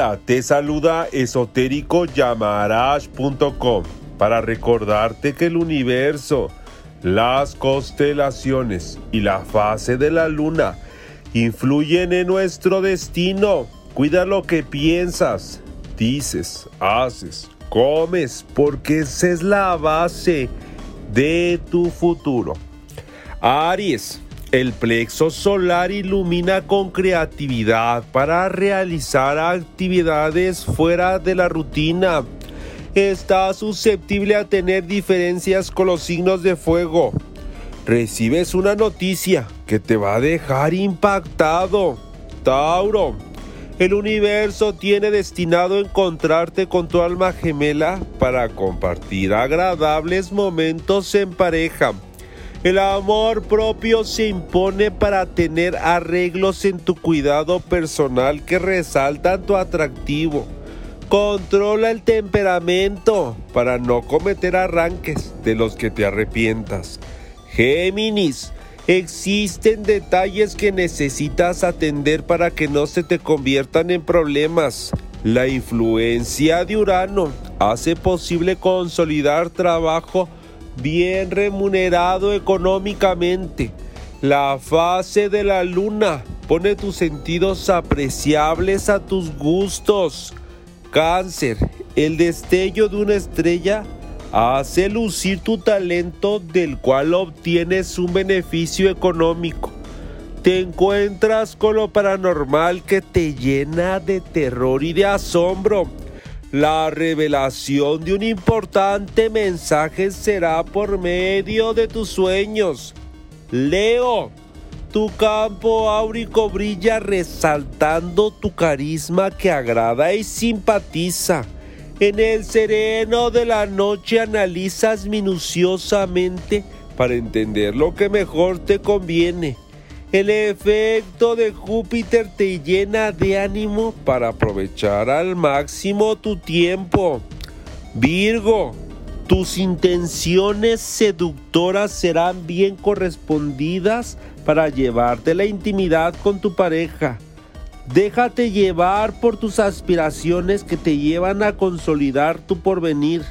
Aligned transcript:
Te 0.00 0.42
saluda 0.42 1.08
esotéricoyamarash.com 1.12 3.82
para 4.16 4.40
recordarte 4.40 5.34
que 5.34 5.44
el 5.46 5.58
universo, 5.58 6.48
las 7.02 7.54
constelaciones 7.54 8.98
y 9.12 9.20
la 9.20 9.40
fase 9.40 9.98
de 9.98 10.10
la 10.10 10.28
luna 10.28 10.78
influyen 11.34 12.14
en 12.14 12.28
nuestro 12.28 12.80
destino. 12.80 13.66
Cuida 13.92 14.24
lo 14.24 14.42
que 14.42 14.62
piensas, 14.62 15.60
dices, 15.98 16.66
haces, 16.78 17.50
comes, 17.68 18.46
porque 18.54 19.00
esa 19.00 19.28
es 19.28 19.42
la 19.42 19.76
base 19.76 20.48
de 21.12 21.60
tu 21.70 21.90
futuro. 21.90 22.54
Aries. 23.42 24.18
El 24.52 24.72
plexo 24.72 25.30
solar 25.30 25.92
ilumina 25.92 26.62
con 26.66 26.90
creatividad 26.90 28.02
para 28.10 28.48
realizar 28.48 29.38
actividades 29.38 30.64
fuera 30.64 31.20
de 31.20 31.36
la 31.36 31.48
rutina. 31.48 32.24
Está 32.96 33.54
susceptible 33.54 34.34
a 34.34 34.44
tener 34.44 34.88
diferencias 34.88 35.70
con 35.70 35.86
los 35.86 36.02
signos 36.02 36.42
de 36.42 36.56
fuego. 36.56 37.12
Recibes 37.86 38.52
una 38.54 38.74
noticia 38.74 39.46
que 39.68 39.78
te 39.78 39.96
va 39.96 40.16
a 40.16 40.20
dejar 40.20 40.74
impactado. 40.74 41.96
Tauro. 42.42 43.14
El 43.78 43.94
universo 43.94 44.74
tiene 44.74 45.12
destinado 45.12 45.78
encontrarte 45.78 46.66
con 46.66 46.88
tu 46.88 47.02
alma 47.02 47.32
gemela 47.32 48.00
para 48.18 48.48
compartir 48.48 49.32
agradables 49.32 50.32
momentos 50.32 51.14
en 51.14 51.30
pareja. 51.30 51.94
El 52.62 52.78
amor 52.78 53.42
propio 53.44 54.04
se 54.04 54.28
impone 54.28 54.90
para 54.90 55.24
tener 55.24 55.76
arreglos 55.76 56.66
en 56.66 56.78
tu 56.78 56.94
cuidado 56.94 57.58
personal 57.58 58.44
que 58.44 58.58
resaltan 58.58 59.44
tu 59.44 59.56
atractivo. 59.56 60.46
Controla 61.08 61.90
el 61.90 62.02
temperamento 62.02 63.34
para 63.54 63.78
no 63.78 64.02
cometer 64.02 64.56
arranques 64.56 65.32
de 65.42 65.54
los 65.54 65.74
que 65.74 65.90
te 65.90 66.04
arrepientas. 66.04 67.00
Géminis, 67.48 68.52
existen 68.86 69.82
detalles 69.82 70.54
que 70.54 70.70
necesitas 70.70 71.64
atender 71.64 72.24
para 72.24 72.50
que 72.50 72.68
no 72.68 72.86
se 72.86 73.02
te 73.02 73.18
conviertan 73.18 73.90
en 73.90 74.02
problemas. 74.02 74.90
La 75.24 75.48
influencia 75.48 76.66
de 76.66 76.76
Urano 76.76 77.32
hace 77.58 77.96
posible 77.96 78.56
consolidar 78.56 79.48
trabajo 79.48 80.28
bien 80.76 81.30
remunerado 81.30 82.32
económicamente. 82.32 83.70
La 84.20 84.58
fase 84.60 85.28
de 85.28 85.44
la 85.44 85.64
luna 85.64 86.22
pone 86.46 86.76
tus 86.76 86.96
sentidos 86.96 87.70
apreciables 87.70 88.88
a 88.88 89.00
tus 89.00 89.36
gustos. 89.36 90.34
Cáncer, 90.90 91.56
el 91.96 92.16
destello 92.16 92.88
de 92.88 92.96
una 92.96 93.14
estrella 93.14 93.84
hace 94.32 94.88
lucir 94.88 95.40
tu 95.40 95.58
talento 95.58 96.38
del 96.38 96.78
cual 96.78 97.14
obtienes 97.14 97.98
un 97.98 98.12
beneficio 98.12 98.90
económico. 98.90 99.72
Te 100.42 100.60
encuentras 100.60 101.54
con 101.54 101.76
lo 101.76 101.88
paranormal 101.92 102.82
que 102.82 103.02
te 103.02 103.34
llena 103.34 104.00
de 104.00 104.20
terror 104.20 104.82
y 104.82 104.92
de 104.92 105.04
asombro. 105.04 105.88
La 106.52 106.90
revelación 106.90 108.04
de 108.04 108.12
un 108.12 108.24
importante 108.24 109.30
mensaje 109.30 110.10
será 110.10 110.64
por 110.64 110.98
medio 110.98 111.74
de 111.74 111.86
tus 111.86 112.08
sueños. 112.08 112.92
Leo, 113.52 114.32
tu 114.92 115.14
campo 115.16 115.90
áurico 115.90 116.50
brilla 116.50 116.98
resaltando 116.98 118.32
tu 118.32 118.52
carisma 118.52 119.30
que 119.30 119.52
agrada 119.52 120.12
y 120.12 120.24
simpatiza. 120.24 121.44
En 122.00 122.18
el 122.18 122.44
sereno 122.44 123.30
de 123.30 123.44
la 123.44 123.66
noche 123.66 124.18
analizas 124.18 125.06
minuciosamente 125.06 126.64
para 126.96 127.14
entender 127.14 127.76
lo 127.76 127.94
que 127.94 128.08
mejor 128.08 128.58
te 128.58 128.80
conviene. 128.80 129.56
El 130.12 130.28
efecto 130.28 131.36
de 131.36 131.52
Júpiter 131.52 132.28
te 132.36 132.58
llena 132.58 133.12
de 133.12 133.38
ánimo 133.38 133.94
para 134.04 134.30
aprovechar 134.30 135.08
al 135.08 135.36
máximo 135.36 136.16
tu 136.16 136.36
tiempo. 136.36 137.20
Virgo, 137.94 138.72
tus 139.28 139.56
intenciones 139.56 140.80
seductoras 140.80 141.92
serán 141.92 142.44
bien 142.44 142.74
correspondidas 142.74 144.18
para 144.44 144.68
llevarte 144.68 145.32
la 145.32 145.44
intimidad 145.44 146.12
con 146.24 146.40
tu 146.40 146.56
pareja. 146.56 147.20
Déjate 147.94 148.50
llevar 148.50 149.20
por 149.20 149.36
tus 149.36 149.60
aspiraciones 149.60 150.64
que 150.64 150.76
te 150.76 150.98
llevan 150.98 151.44
a 151.44 151.56
consolidar 151.56 152.40
tu 152.40 152.58
porvenir. 152.58 153.22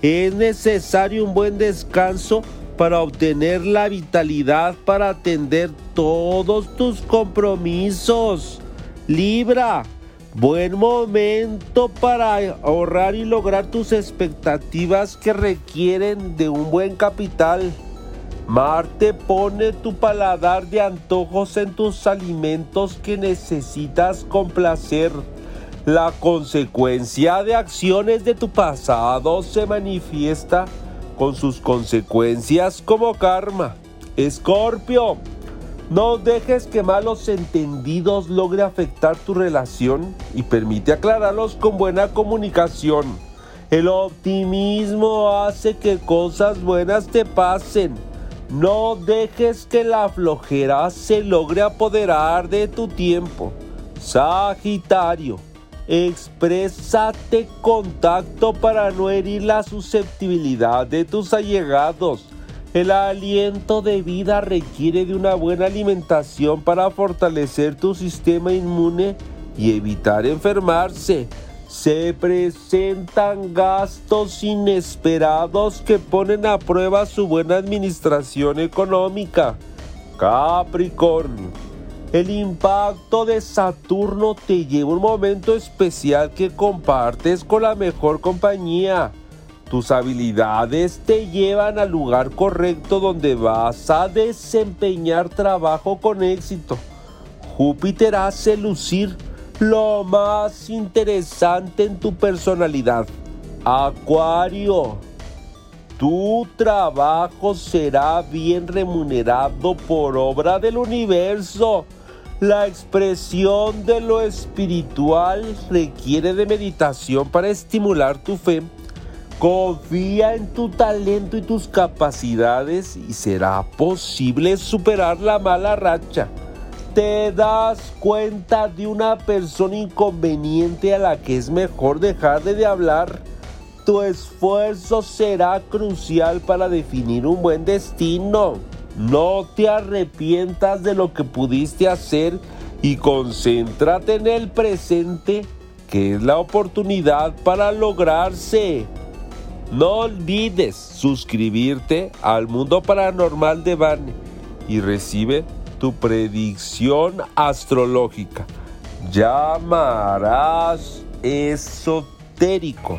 Es 0.00 0.32
necesario 0.32 1.26
un 1.26 1.34
buen 1.34 1.58
descanso 1.58 2.40
para 2.76 3.00
obtener 3.00 3.64
la 3.64 3.88
vitalidad 3.88 4.74
para 4.84 5.10
atender 5.10 5.70
todos 5.94 6.76
tus 6.76 7.00
compromisos. 7.00 8.60
Libra, 9.06 9.82
buen 10.34 10.76
momento 10.76 11.88
para 11.88 12.36
ahorrar 12.62 13.14
y 13.14 13.24
lograr 13.24 13.66
tus 13.66 13.92
expectativas 13.92 15.16
que 15.16 15.32
requieren 15.32 16.36
de 16.36 16.48
un 16.48 16.70
buen 16.70 16.96
capital. 16.96 17.72
Marte 18.46 19.12
pone 19.14 19.72
tu 19.72 19.94
paladar 19.94 20.66
de 20.66 20.80
antojos 20.80 21.56
en 21.56 21.72
tus 21.72 22.06
alimentos 22.06 22.98
que 23.02 23.16
necesitas 23.16 24.24
complacer. 24.28 25.10
La 25.84 26.12
consecuencia 26.18 27.42
de 27.42 27.54
acciones 27.54 28.24
de 28.24 28.34
tu 28.34 28.48
pasado 28.48 29.42
se 29.42 29.66
manifiesta 29.66 30.66
con 31.16 31.34
sus 31.34 31.60
consecuencias 31.60 32.82
como 32.84 33.14
karma. 33.14 33.74
Escorpio, 34.16 35.16
no 35.90 36.18
dejes 36.18 36.66
que 36.66 36.82
malos 36.82 37.28
entendidos 37.28 38.28
logre 38.28 38.62
afectar 38.62 39.16
tu 39.16 39.34
relación 39.34 40.14
y 40.34 40.42
permite 40.42 40.92
aclararlos 40.92 41.54
con 41.54 41.78
buena 41.78 42.08
comunicación. 42.08 43.04
El 43.70 43.88
optimismo 43.88 45.42
hace 45.42 45.76
que 45.76 45.98
cosas 45.98 46.62
buenas 46.62 47.06
te 47.06 47.24
pasen. 47.24 47.94
No 48.48 48.96
dejes 48.96 49.66
que 49.66 49.82
la 49.84 50.08
flojera 50.08 50.88
se 50.90 51.22
logre 51.22 51.62
apoderar 51.62 52.48
de 52.48 52.68
tu 52.68 52.86
tiempo. 52.86 53.52
Sagitario, 54.00 55.36
exprésate 55.88 57.48
contacto 57.60 58.52
para 58.52 58.90
no 58.90 59.10
herir 59.10 59.42
la 59.42 59.62
susceptibilidad 59.62 60.86
de 60.86 61.04
tus 61.04 61.32
allegados. 61.32 62.24
El 62.74 62.90
aliento 62.90 63.80
de 63.80 64.02
vida 64.02 64.40
requiere 64.40 65.06
de 65.06 65.14
una 65.14 65.34
buena 65.34 65.66
alimentación 65.66 66.62
para 66.62 66.90
fortalecer 66.90 67.74
tu 67.74 67.94
sistema 67.94 68.52
inmune 68.52 69.16
y 69.56 69.74
evitar 69.76 70.26
enfermarse. 70.26 71.26
Se 71.68 72.14
presentan 72.14 73.54
gastos 73.54 74.42
inesperados 74.42 75.80
que 75.80 75.98
ponen 75.98 76.46
a 76.46 76.58
prueba 76.58 77.06
su 77.06 77.26
buena 77.26 77.56
administración 77.56 78.60
económica. 78.60 79.56
Capricornio. 80.18 81.65
El 82.12 82.30
impacto 82.30 83.24
de 83.24 83.40
Saturno 83.40 84.36
te 84.36 84.64
lleva 84.64 84.92
un 84.92 85.00
momento 85.00 85.56
especial 85.56 86.30
que 86.30 86.50
compartes 86.50 87.42
con 87.44 87.62
la 87.62 87.74
mejor 87.74 88.20
compañía. 88.20 89.10
Tus 89.68 89.90
habilidades 89.90 91.00
te 91.04 91.26
llevan 91.26 91.80
al 91.80 91.90
lugar 91.90 92.30
correcto 92.30 93.00
donde 93.00 93.34
vas 93.34 93.90
a 93.90 94.06
desempeñar 94.06 95.28
trabajo 95.28 95.98
con 95.98 96.22
éxito. 96.22 96.78
Júpiter 97.56 98.14
hace 98.14 98.56
lucir 98.56 99.16
lo 99.58 100.04
más 100.04 100.70
interesante 100.70 101.84
en 101.84 101.98
tu 101.98 102.14
personalidad. 102.14 103.08
Acuario, 103.64 104.98
tu 105.98 106.46
trabajo 106.56 107.52
será 107.54 108.22
bien 108.22 108.68
remunerado 108.68 109.76
por 109.76 110.16
obra 110.16 110.60
del 110.60 110.76
universo. 110.76 111.84
La 112.40 112.66
expresión 112.66 113.86
de 113.86 113.98
lo 114.02 114.20
espiritual 114.20 115.56
requiere 115.70 116.34
de 116.34 116.44
meditación 116.44 117.30
para 117.30 117.48
estimular 117.48 118.18
tu 118.18 118.36
fe. 118.36 118.62
Confía 119.38 120.34
en 120.34 120.52
tu 120.52 120.68
talento 120.68 121.38
y 121.38 121.40
tus 121.40 121.66
capacidades 121.66 122.94
y 122.94 123.14
será 123.14 123.62
posible 123.78 124.58
superar 124.58 125.18
la 125.18 125.38
mala 125.38 125.76
racha. 125.76 126.28
Te 126.94 127.32
das 127.32 127.94
cuenta 128.00 128.68
de 128.68 128.86
una 128.86 129.16
persona 129.16 129.76
inconveniente 129.76 130.94
a 130.94 130.98
la 130.98 131.16
que 131.16 131.38
es 131.38 131.48
mejor 131.48 132.00
dejarle 132.00 132.52
de 132.52 132.66
hablar. 132.66 133.18
Tu 133.86 134.02
esfuerzo 134.02 135.00
será 135.00 135.62
crucial 135.70 136.40
para 136.40 136.68
definir 136.68 137.26
un 137.26 137.40
buen 137.40 137.64
destino. 137.64 138.75
No 138.96 139.46
te 139.54 139.68
arrepientas 139.68 140.82
de 140.82 140.94
lo 140.94 141.12
que 141.12 141.22
pudiste 141.22 141.86
hacer 141.86 142.38
y 142.80 142.96
concéntrate 142.96 144.14
en 144.14 144.26
el 144.26 144.50
presente, 144.50 145.44
que 145.90 146.14
es 146.14 146.22
la 146.22 146.38
oportunidad 146.38 147.34
para 147.44 147.72
lograrse. 147.72 148.86
No 149.70 149.90
olvides 149.98 150.76
suscribirte 150.76 152.10
al 152.22 152.48
mundo 152.48 152.80
paranormal 152.80 153.64
de 153.64 153.74
Van 153.74 154.06
y 154.68 154.80
recibe 154.80 155.44
tu 155.78 155.92
predicción 155.92 157.16
astrológica. 157.34 158.46
Llamarás 159.10 161.02
esotérico. 161.22 162.98